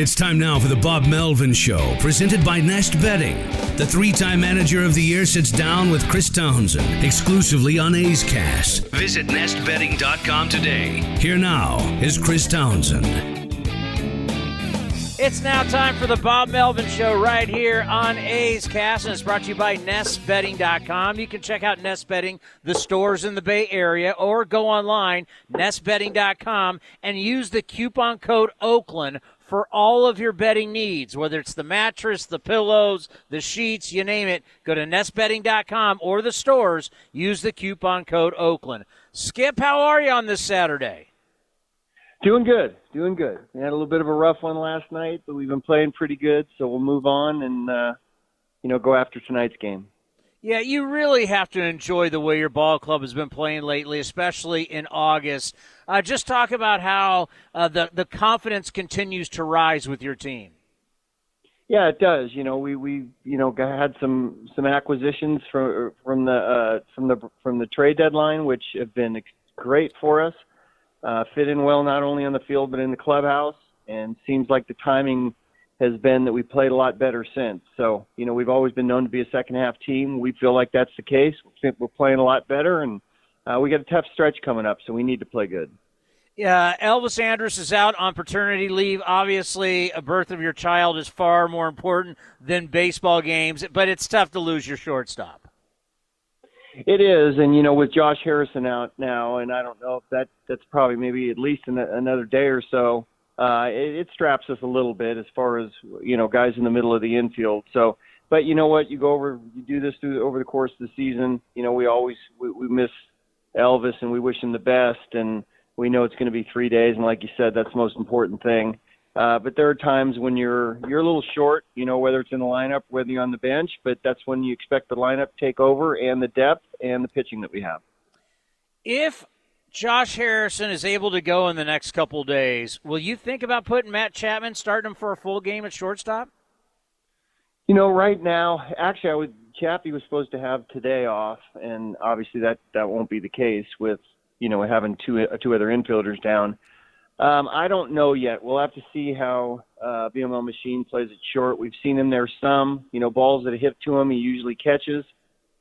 [0.00, 3.36] It's time now for the Bob Melvin Show, presented by Nest Bedding.
[3.76, 8.24] The three time manager of the year sits down with Chris Townsend exclusively on A's
[8.24, 8.86] Cast.
[8.92, 11.02] Visit nestbedding.com today.
[11.18, 13.04] Here now is Chris Townsend.
[15.22, 19.20] It's now time for the Bob Melvin Show right here on A's Cast, and it's
[19.20, 21.18] brought to you by NestBedding.com.
[21.18, 25.26] You can check out Nest Bedding, the stores in the Bay Area, or go online,
[25.52, 29.20] NestBedding.com, and use the coupon code Oakland
[29.50, 34.04] for all of your bedding needs, whether it's the mattress, the pillows, the sheets, you
[34.04, 34.44] name it.
[34.62, 36.88] Go to nestbedding.com or the stores.
[37.10, 38.84] Use the coupon code Oakland.
[39.10, 41.08] Skip, how are you on this Saturday?
[42.22, 43.40] Doing good, doing good.
[43.52, 45.92] We had a little bit of a rough one last night, but we've been playing
[45.92, 47.94] pretty good, so we'll move on and uh,
[48.62, 49.88] you know go after tonight's game.
[50.42, 54.00] Yeah, you really have to enjoy the way your ball club has been playing lately,
[54.00, 55.54] especially in August.
[55.86, 60.52] Uh, just talk about how uh, the the confidence continues to rise with your team.
[61.68, 62.30] Yeah, it does.
[62.32, 67.08] You know, we we you know had some some acquisitions from from the uh, from
[67.08, 69.20] the from the trade deadline, which have been
[69.56, 70.34] great for us.
[71.02, 73.56] Uh, fit in well not only on the field but in the clubhouse,
[73.88, 75.34] and seems like the timing
[75.80, 77.62] has been that we played a lot better since.
[77.76, 80.20] So, you know, we've always been known to be a second half team.
[80.20, 81.34] We feel like that's the case.
[81.44, 83.00] We think we're playing a lot better, and
[83.46, 85.70] uh, we got a tough stretch coming up, so we need to play good.
[86.36, 89.02] Yeah, Elvis Andrus is out on paternity leave.
[89.04, 94.06] Obviously, a birth of your child is far more important than baseball games, but it's
[94.06, 95.48] tough to lose your shortstop.
[96.74, 100.04] It is, and you know, with Josh Harrison out now, and I don't know if
[100.10, 103.06] that that's probably maybe at least another day or so
[103.40, 105.70] uh, it, it straps us a little bit as far as
[106.02, 107.64] you know guys in the middle of the infield.
[107.72, 107.96] So,
[108.28, 108.90] but you know what?
[108.90, 111.40] You go over, you do this through over the course of the season.
[111.54, 112.90] You know, we always we, we miss
[113.56, 115.42] Elvis and we wish him the best, and
[115.76, 117.96] we know it's going to be three days, and like you said, that's the most
[117.96, 118.78] important thing.
[119.16, 122.30] Uh, but there are times when you're you're a little short, you know, whether it's
[122.32, 125.28] in the lineup, whether you're on the bench, but that's when you expect the lineup
[125.36, 127.80] to take over and the depth and the pitching that we have.
[128.84, 129.24] If
[129.70, 133.64] Josh Harrison is able to go in the next couple days, will you think about
[133.64, 136.28] putting Matt Chapman, starting him for a full game at shortstop?
[137.68, 139.34] You know, right now, actually, I would.
[139.60, 143.66] Chappie was supposed to have today off, and obviously that that won't be the case
[143.78, 144.00] with
[144.38, 146.58] you know having two uh, two other infielders down.
[147.20, 148.42] Um, I don't know yet.
[148.42, 151.58] We'll have to see how uh, Vimael Machin plays it short.
[151.58, 152.86] We've seen him there some.
[152.90, 155.04] You know, balls that hit to him, he usually catches.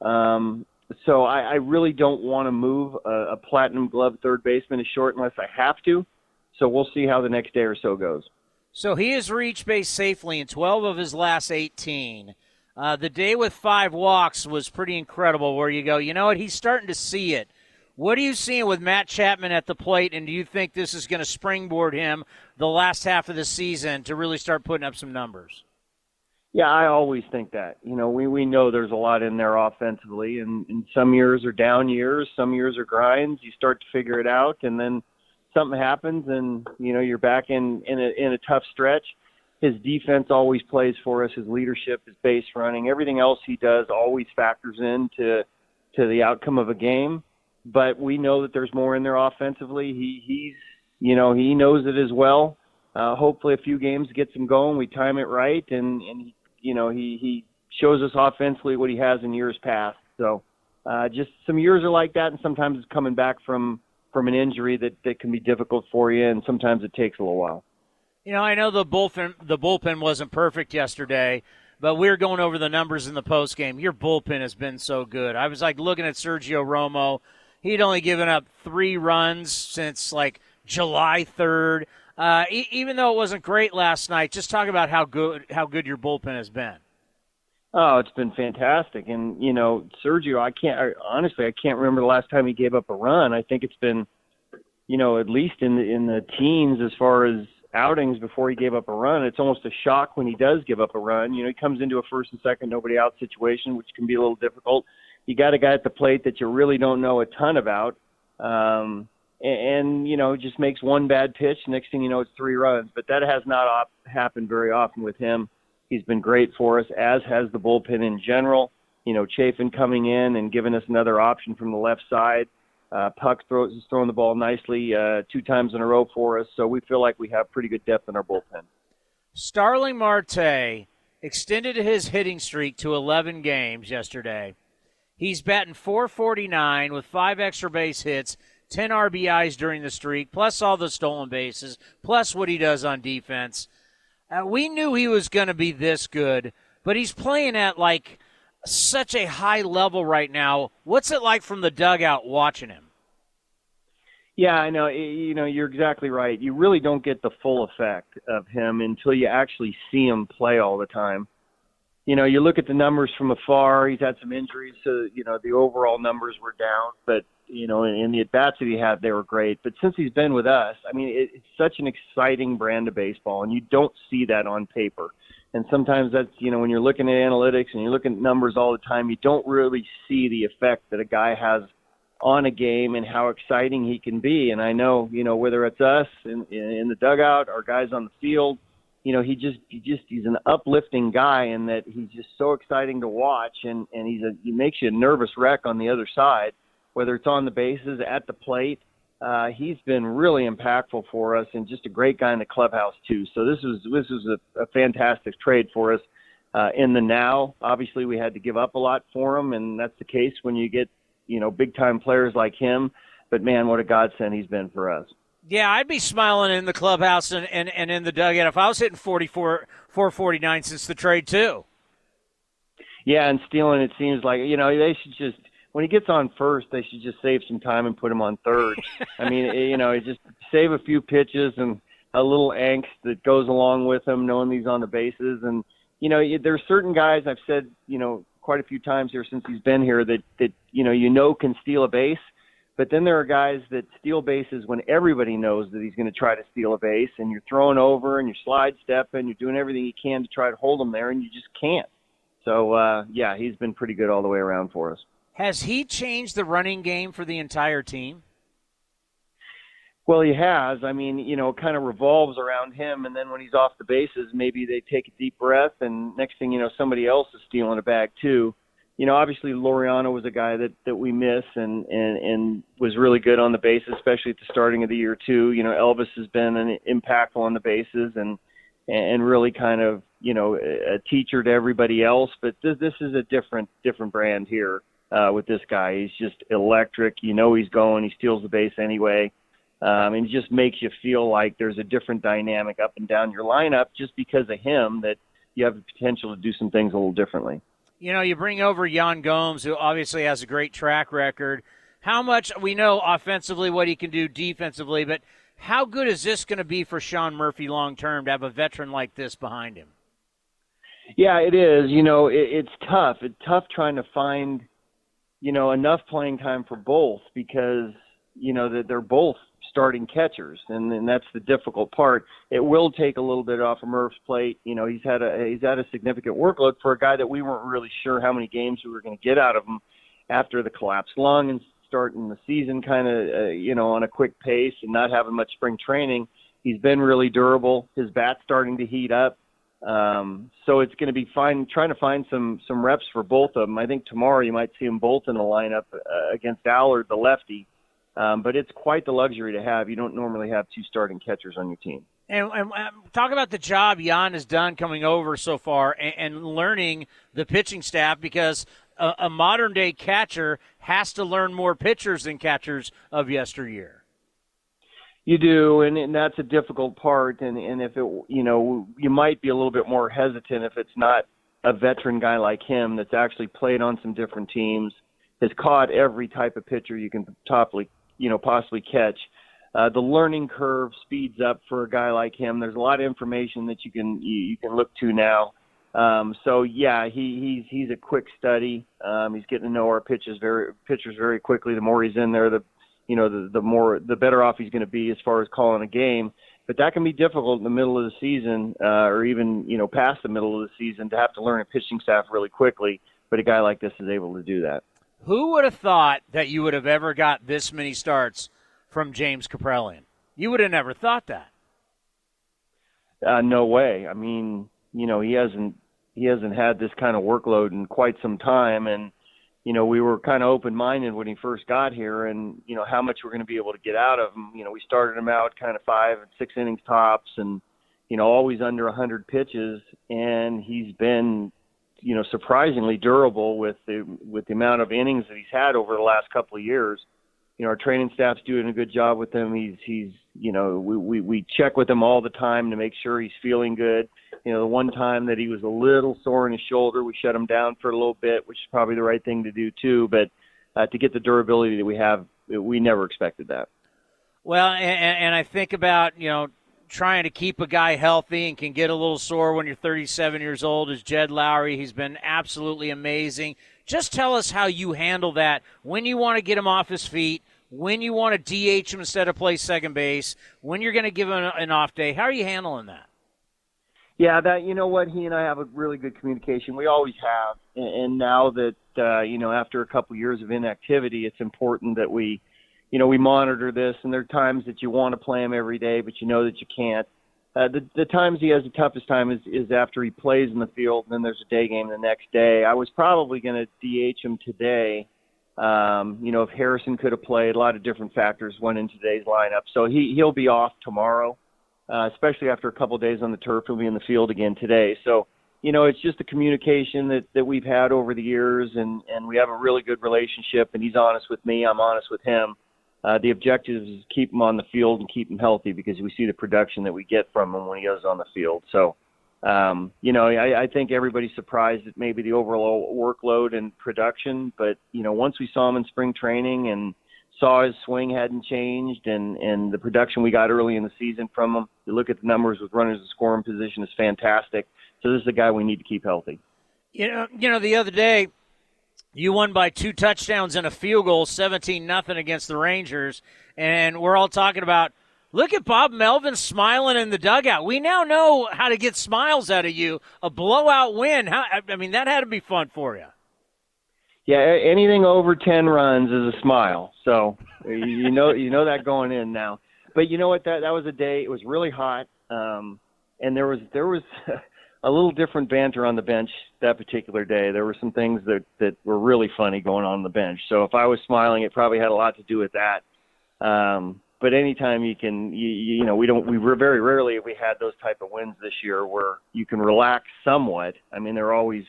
[0.01, 0.65] Um,
[1.05, 4.85] so I, I really don't want to move a, a platinum glove third baseman to
[4.95, 6.05] short unless I have to.
[6.57, 8.23] So we'll see how the next day or so goes.
[8.71, 12.35] So he has reached base safely in 12 of his last 18.
[12.75, 15.55] Uh, the day with five walks was pretty incredible.
[15.55, 16.37] Where you go, you know what?
[16.37, 17.49] He's starting to see it.
[17.95, 20.93] What are you seeing with Matt Chapman at the plate, and do you think this
[20.93, 22.23] is going to springboard him
[22.55, 25.65] the last half of the season to really start putting up some numbers?
[26.51, 27.77] Yeah, I always think that.
[27.83, 31.45] You know, we we know there's a lot in there offensively, and, and some years
[31.45, 33.39] are down years, some years are grinds.
[33.43, 35.03] You start to figure it out, and then
[35.53, 39.05] something happens, and you know you're back in in a in a tough stretch.
[39.61, 41.31] His defense always plays for us.
[41.35, 45.43] His leadership, his base running, everything else he does always factors into
[45.95, 47.21] to the outcome of a game.
[47.65, 49.93] But we know that there's more in there offensively.
[49.93, 50.55] He he's
[50.99, 52.57] you know he knows it as well.
[52.95, 54.77] Uh, hopefully, a few games gets him going.
[54.77, 57.45] We time it right, and and he you know he he
[57.79, 59.97] shows us offensively what he has in years past.
[60.17, 60.43] So
[60.85, 63.79] uh, just some years are like that, and sometimes it's coming back from
[64.11, 67.21] from an injury that that can be difficult for you, and sometimes it takes a
[67.21, 67.63] little while.
[68.25, 71.43] You know, I know the bullpen the bullpen wasn't perfect yesterday,
[71.79, 73.79] but we are going over the numbers in the post game.
[73.79, 75.35] Your bullpen has been so good.
[75.35, 77.21] I was like looking at Sergio Romo.
[77.61, 81.85] He'd only given up three runs since like July 3rd.
[82.19, 85.65] Uh, e- even though it wasn't great last night, just talk about how good how
[85.65, 86.75] good your bullpen has been.
[87.73, 92.01] Oh, it's been fantastic, and you know, Sergio, I can't I, honestly, I can't remember
[92.01, 93.31] the last time he gave up a run.
[93.31, 94.05] I think it's been,
[94.87, 98.55] you know, at least in the in the teens as far as outings before he
[98.55, 99.23] gave up a run.
[99.23, 101.33] It's almost a shock when he does give up a run.
[101.33, 104.15] You know, he comes into a first and second nobody out situation, which can be
[104.15, 104.83] a little difficult.
[105.25, 107.95] You got a guy at the plate that you really don't know a ton about.
[108.41, 109.07] Um,
[109.41, 111.57] and, you know just makes one bad pitch.
[111.67, 112.89] Next thing you know, it's three runs.
[112.93, 115.49] But that has not op- happened very often with him.
[115.89, 118.71] He's been great for us, as has the bullpen in general.
[119.05, 122.47] You know, Chafin coming in and giving us another option from the left side.
[122.91, 126.39] Uh, Puk throws is throwing the ball nicely uh, two times in a row for
[126.39, 128.63] us, so we feel like we have pretty good depth in our bullpen.
[129.33, 130.87] Starling Marte
[131.21, 134.55] extended his hitting streak to 11 games yesterday.
[135.15, 138.37] He's batting 449 with five extra base hits
[138.69, 143.01] 10 RBIs during the streak, plus all the stolen bases, plus what he does on
[143.01, 143.67] defense.
[144.29, 148.19] Uh, we knew he was going to be this good, but he's playing at like
[148.65, 150.71] such a high level right now.
[150.83, 152.85] What's it like from the dugout watching him?
[154.35, 154.87] Yeah, I know.
[154.87, 156.39] You know, you're exactly right.
[156.39, 160.59] You really don't get the full effect of him until you actually see him play
[160.59, 161.27] all the time.
[162.05, 163.89] You know, you look at the numbers from afar.
[163.89, 166.93] He's had some injuries, so you know the overall numbers were down.
[167.05, 169.59] But you know, and, the at bats that he had, they were great.
[169.63, 172.95] But since he's been with us, I mean, it, it's such an exciting brand of
[172.95, 175.09] baseball, and you don't see that on paper.
[175.53, 178.53] And sometimes that's, you know, when you're looking at analytics and you're looking at numbers
[178.55, 181.63] all the time, you don't really see the effect that a guy has
[182.21, 184.51] on a game and how exciting he can be.
[184.51, 188.05] And I know, you know, whether it's us in, in the dugout or guys on
[188.05, 188.59] the field,
[189.03, 192.51] you know, he just, he just, he's an uplifting guy and that he's just so
[192.51, 193.55] exciting to watch.
[193.63, 196.51] And, and he's a, he makes you a nervous wreck on the other side
[196.99, 198.77] whether it's on the bases, at the plate.
[199.21, 202.93] Uh, he's been really impactful for us and just a great guy in the clubhouse
[203.07, 203.25] too.
[203.33, 206.01] So this was this was a, a fantastic trade for us.
[206.53, 209.79] Uh, in the now, obviously we had to give up a lot for him, and
[209.79, 210.89] that's the case when you get
[211.25, 212.91] you know big time players like him.
[213.29, 215.07] But man, what a godsend he's been for us.
[215.47, 218.67] Yeah, I'd be smiling in the clubhouse and, and, and in the dugout if I
[218.67, 221.63] was hitting 44, 449 since the trade too.
[223.05, 225.39] Yeah, and stealing it seems like you know they should just
[225.71, 228.37] when he gets on first, they should just save some time and put him on
[228.43, 228.79] third.
[229.19, 230.19] I mean, you know, just
[230.51, 231.79] save a few pitches and
[232.13, 235.41] a little angst that goes along with him, knowing he's on the bases.
[235.43, 235.63] And
[235.99, 239.43] you know, there's certain guys I've said, you know, quite a few times here since
[239.47, 242.17] he's been here that that you know you know can steal a base.
[242.77, 246.17] But then there are guys that steal bases when everybody knows that he's going to
[246.17, 249.57] try to steal a base, and you're throwing over and you're slide stepping, you're doing
[249.57, 251.87] everything you can to try to hold him there, and you just can't.
[252.45, 254.99] So uh, yeah, he's been pretty good all the way around for us.
[255.39, 258.23] Has he changed the running game for the entire team?
[260.05, 260.79] Well, he has.
[260.83, 263.71] I mean, you know, it kind of revolves around him, and then when he's off
[263.77, 267.27] the bases, maybe they take a deep breath, and next thing you know, somebody else
[267.33, 268.53] is stealing a bag too.
[268.97, 272.97] You know, obviously Laureano was a guy that that we miss, and and and was
[272.97, 275.53] really good on the bases, especially at the starting of the year too.
[275.53, 278.37] You know, Elvis has been an impactful on the bases, and
[278.89, 282.31] and really kind of you know a teacher to everybody else.
[282.41, 284.81] But this this is a different different brand here
[285.11, 286.01] uh, with this guy.
[286.01, 287.17] He's just electric.
[287.21, 288.03] You know he's going.
[288.03, 289.31] He steals the base anyway.
[289.81, 293.31] Um, and it just makes you feel like there's a different dynamic up and down
[293.31, 295.15] your lineup just because of him that
[295.55, 297.61] you have the potential to do some things a little differently.
[297.99, 301.63] You know, you bring over Yan Gomes, who obviously has a great track record.
[302.01, 305.21] How much we know offensively what he can do defensively, but
[305.57, 308.49] how good is this going to be for Sean Murphy long term to have a
[308.49, 309.89] veteran like this behind him?
[311.17, 311.89] Yeah, it is.
[311.89, 313.17] You know, it, it's tough.
[313.21, 314.61] It's tough trying to find
[315.41, 317.91] you know, enough playing time for both because,
[318.35, 319.37] you know, that they're both
[319.69, 322.25] starting catchers and, and that's the difficult part.
[322.49, 324.59] It will take a little bit off of Murph's plate.
[324.63, 327.41] You know, he's had a he's had a significant workload for a guy that we
[327.41, 329.79] weren't really sure how many games we were going to get out of him
[330.29, 334.07] after the collapsed lung and starting the season kind of uh, you know on a
[334.07, 336.27] quick pace and not having much spring training.
[336.63, 337.87] He's been really durable.
[337.95, 339.37] His bat's starting to heat up.
[339.81, 343.51] Um, so it's going to be fine trying to find some some reps for both
[343.55, 343.77] of them.
[343.77, 347.15] I think tomorrow you might see them both in the lineup uh, against Allard, the
[347.15, 347.65] lefty.
[348.17, 349.89] Um, but it's quite the luxury to have.
[349.89, 352.05] You don't normally have two starting catchers on your team.
[352.27, 352.71] And, and,
[353.13, 357.45] talk about the job Yan has done coming over so far and, and learning the
[357.45, 358.65] pitching staff because
[358.97, 363.98] a, a modern day catcher has to learn more pitchers than catchers of yesteryear.
[365.25, 367.41] You do, and, and that's a difficult part.
[367.41, 370.73] And, and if it, you know, you might be a little bit more hesitant if
[370.75, 371.25] it's not
[371.63, 374.93] a veteran guy like him that's actually played on some different teams,
[375.41, 379.19] has caught every type of pitcher you can possibly, you know, possibly catch.
[379.75, 382.59] uh, the learning curve speeds up for a guy like him.
[382.59, 385.53] There's a lot of information that you can you, you can look to now.
[385.93, 388.85] Um, so yeah, he, he's he's a quick study.
[389.03, 391.75] Um, he's getting to know our pitches very pitchers very quickly.
[391.75, 392.63] The more he's in there, the
[393.09, 395.47] you know the the more the better off he's going to be as far as
[395.51, 396.31] calling a game.
[396.67, 399.79] But that can be difficult in the middle of the season, uh, or even you
[399.79, 402.49] know past the middle of the season, to have to learn a pitching staff really
[402.49, 403.01] quickly.
[403.31, 404.83] But a guy like this is able to do that.
[405.25, 408.49] Who would have thought that you would have ever got this many starts
[408.87, 410.03] from James Kaprielian?
[410.35, 411.49] You would have never thought that.
[413.25, 414.07] Uh, no way.
[414.07, 415.75] I mean, you know, he hasn't
[416.13, 419.11] he hasn't had this kind of workload in quite some time, and
[419.65, 422.75] you know, we were kind of open minded when he first got here, and you
[422.75, 424.51] know how much we're going to be able to get out of him.
[424.55, 427.61] You know, we started him out kind of five and six innings tops, and
[428.07, 431.51] you know, always under a 100 pitches, and he's been
[432.01, 435.95] you know surprisingly durable with the with the amount of innings that he's had over
[435.95, 437.01] the last couple of years.
[437.59, 439.53] You know, our training staff's doing a good job with him.
[439.53, 442.93] He's he's you know we we, we check with him all the time to make
[443.03, 444.07] sure he's feeling good.
[444.45, 447.13] You know, the one time that he was a little sore in his shoulder, we
[447.21, 449.71] shut him down for a little bit, which is probably the right thing to do
[449.81, 450.07] too.
[450.07, 450.31] But
[450.75, 453.67] uh, to get the durability that we have, we never expected that.
[454.45, 456.47] Well, and, and I think about you know
[456.87, 460.41] trying to keep a guy healthy and can get a little sore when you're 37
[460.41, 461.77] years old is Jed Lowrie.
[461.77, 463.55] He's been absolutely amazing.
[463.85, 467.05] Just tell us how you handle that when you want to get him off his
[467.05, 471.03] feet, when you want to DH him instead of play second base, when you're going
[471.03, 472.13] to give him an off day.
[472.13, 473.07] How are you handling that?
[474.17, 476.75] Yeah, that you know what he and I have a really good communication.
[476.75, 481.25] We always have, and now that uh, you know after a couple years of inactivity,
[481.25, 482.41] it's important that we
[482.91, 485.53] you know, we monitor this, and there are times that you want to play him
[485.53, 487.07] every day, but you know that you can't.
[487.55, 490.59] Uh, the the times he has the toughest time is is after he plays in
[490.59, 492.63] the field, and then there's a day game the next day.
[492.63, 495.07] I was probably going to DH him today.
[495.59, 498.87] Um, you know, if Harrison could have played, a lot of different factors went in
[498.87, 499.61] today's lineup.
[499.73, 501.37] So he he'll be off tomorrow,
[501.89, 503.65] uh, especially after a couple of days on the turf.
[503.67, 504.97] He'll be in the field again today.
[505.03, 505.27] So
[505.61, 509.27] you know, it's just the communication that that we've had over the years, and and
[509.27, 510.69] we have a really good relationship.
[510.73, 512.55] And he's honest with me, I'm honest with him
[513.03, 515.99] uh, the objective is to keep him on the field and keep him healthy because
[516.01, 518.63] we see the production that we get from him when he goes on the field.
[518.71, 518.95] So,
[519.43, 524.51] um, you know, I, I think everybody's surprised at maybe the overall workload and production,
[524.57, 526.93] but you know, once we saw him in spring training and
[527.39, 531.29] saw his swing hadn't changed and and the production we got early in the season
[531.33, 534.67] from him, you look at the numbers with runners in scoring position is fantastic.
[535.01, 536.39] So this is a guy we need to keep healthy.
[536.91, 538.27] You know, you know, the other day
[539.13, 543.21] you won by two touchdowns and a field goal, 17 nothing against the Rangers.
[543.57, 544.91] And we're all talking about
[545.31, 547.65] look at Bob Melvin smiling in the dugout.
[547.65, 550.01] We now know how to get smiles out of you.
[550.21, 551.27] A blowout win.
[551.27, 553.05] How, I mean, that had to be fun for you.
[554.25, 556.93] Yeah, anything over 10 runs is a smile.
[557.03, 559.59] So you know you know that going in now.
[559.95, 562.79] But you know what that that was a day it was really hot um
[563.19, 564.03] and there was there was
[564.83, 566.29] a little different banter on the bench
[566.61, 567.51] that particular day.
[567.51, 570.39] There were some things that that were really funny going on, on the bench.
[570.47, 572.81] So if I was smiling, it probably had a lot to do with that.
[573.45, 577.35] Um, but anytime you can, you, you know, we don't, we were very rarely we
[577.39, 580.75] had those type of wins this year where you can relax somewhat.
[580.91, 581.63] I mean, there are always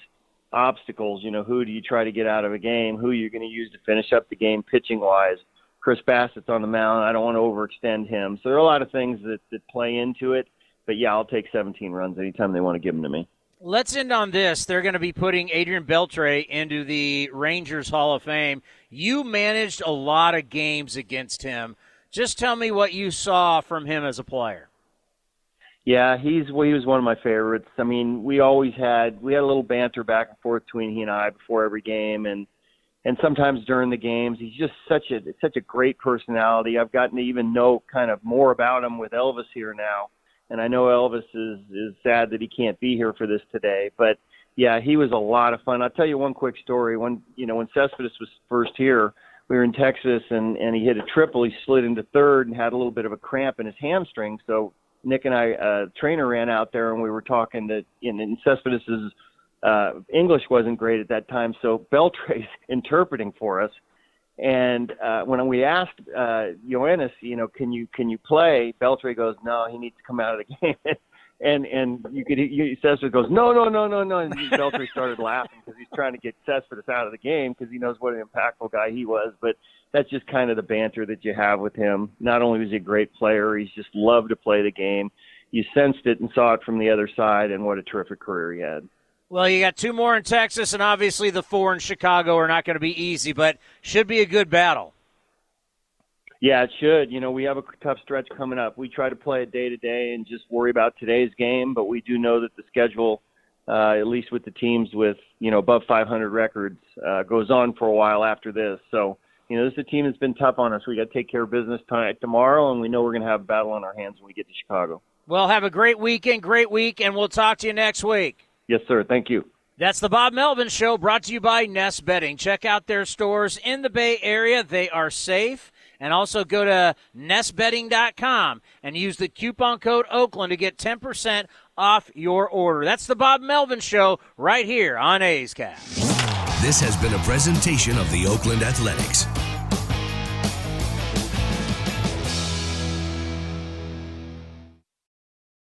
[0.52, 1.22] obstacles.
[1.22, 2.96] You know, who do you try to get out of a game?
[2.96, 5.38] Who you're going to use to finish up the game pitching wise?
[5.80, 7.04] Chris Bassitt's on the mound.
[7.04, 8.38] I don't want to overextend him.
[8.42, 10.46] So there are a lot of things that that play into it
[10.90, 13.28] but yeah, I'll take 17 runs anytime they want to give them to me.
[13.60, 14.64] Let's end on this.
[14.64, 18.60] They're going to be putting Adrian Beltre into the Rangers Hall of Fame.
[18.88, 21.76] You managed a lot of games against him.
[22.10, 24.68] Just tell me what you saw from him as a player.
[25.84, 27.68] Yeah, he's well, he was one of my favorites.
[27.78, 31.02] I mean, we always had we had a little banter back and forth between he
[31.02, 32.46] and I before every game, and
[33.04, 34.38] and sometimes during the games.
[34.38, 36.78] He's just such a such a great personality.
[36.78, 40.10] I've gotten to even know kind of more about him with Elvis here now
[40.50, 43.90] and I know Elvis is is sad that he can't be here for this today,
[43.96, 44.18] but
[44.56, 45.80] yeah, he was a lot of fun.
[45.80, 46.96] I'll tell you one quick story.
[46.96, 49.14] When you know when Cespedes was first here,
[49.50, 51.42] we were in Texas and and he hit a triple.
[51.42, 54.38] He slid into third and had a little bit of a cramp in his hamstring.
[54.46, 54.72] So
[55.04, 58.38] Nick and I, uh, trainer ran out there and we were talking to in, in
[58.44, 59.12] Cespedes's
[59.62, 63.72] uh, English wasn't great at that time, so Beltre's interpreting for us
[64.40, 68.72] and uh, when we asked uh, Yoenis, you know, can you can you play?
[68.80, 70.94] Beltre goes, no, he needs to come out of the game.
[71.40, 72.38] And and you could
[72.82, 74.18] Cespedes goes, no, no, no, no, no.
[74.18, 77.72] And Beltre started laughing because he's trying to get Cespedes out of the game because
[77.72, 79.32] he knows what an impactful guy he was.
[79.40, 79.56] But
[79.92, 82.10] that's just kind of the banter that you have with him.
[82.20, 85.10] Not only was he a great player, he's just loved to play the game.
[85.50, 88.52] You sensed it and saw it from the other side, and what a terrific career
[88.52, 88.88] he had.
[89.30, 92.64] Well, you got two more in Texas, and obviously the four in Chicago are not
[92.64, 94.92] going to be easy, but should be a good battle.
[96.40, 97.12] Yeah, it should.
[97.12, 98.78] You know, we have a tough stretch coming up.
[98.78, 101.84] We try to play it day to day and just worry about today's game, but
[101.84, 103.20] we do know that the schedule,
[103.68, 107.74] uh, at least with the teams with you know above 500 records, uh, goes on
[107.74, 108.80] for a while after this.
[108.90, 109.18] So,
[109.50, 110.80] you know, this is a team that's been tough on us.
[110.86, 113.28] We got to take care of business tonight, tomorrow, and we know we're going to
[113.28, 115.02] have a battle on our hands when we get to Chicago.
[115.26, 118.48] Well, have a great weekend, great week, and we'll talk to you next week.
[118.66, 119.04] Yes, sir.
[119.04, 119.44] Thank you.
[119.76, 122.36] That's the Bob Melvin Show brought to you by Nest Bedding.
[122.36, 124.62] Check out their stores in the Bay Area.
[124.62, 125.70] They are safe.
[126.00, 131.44] And also go to nestbedding.com and use the coupon code Oakland to get 10%
[131.76, 132.84] off your order.
[132.84, 135.96] That's the Bob Melvin Show right here on A's Cast.
[136.62, 139.26] This has been a presentation of the Oakland Athletics.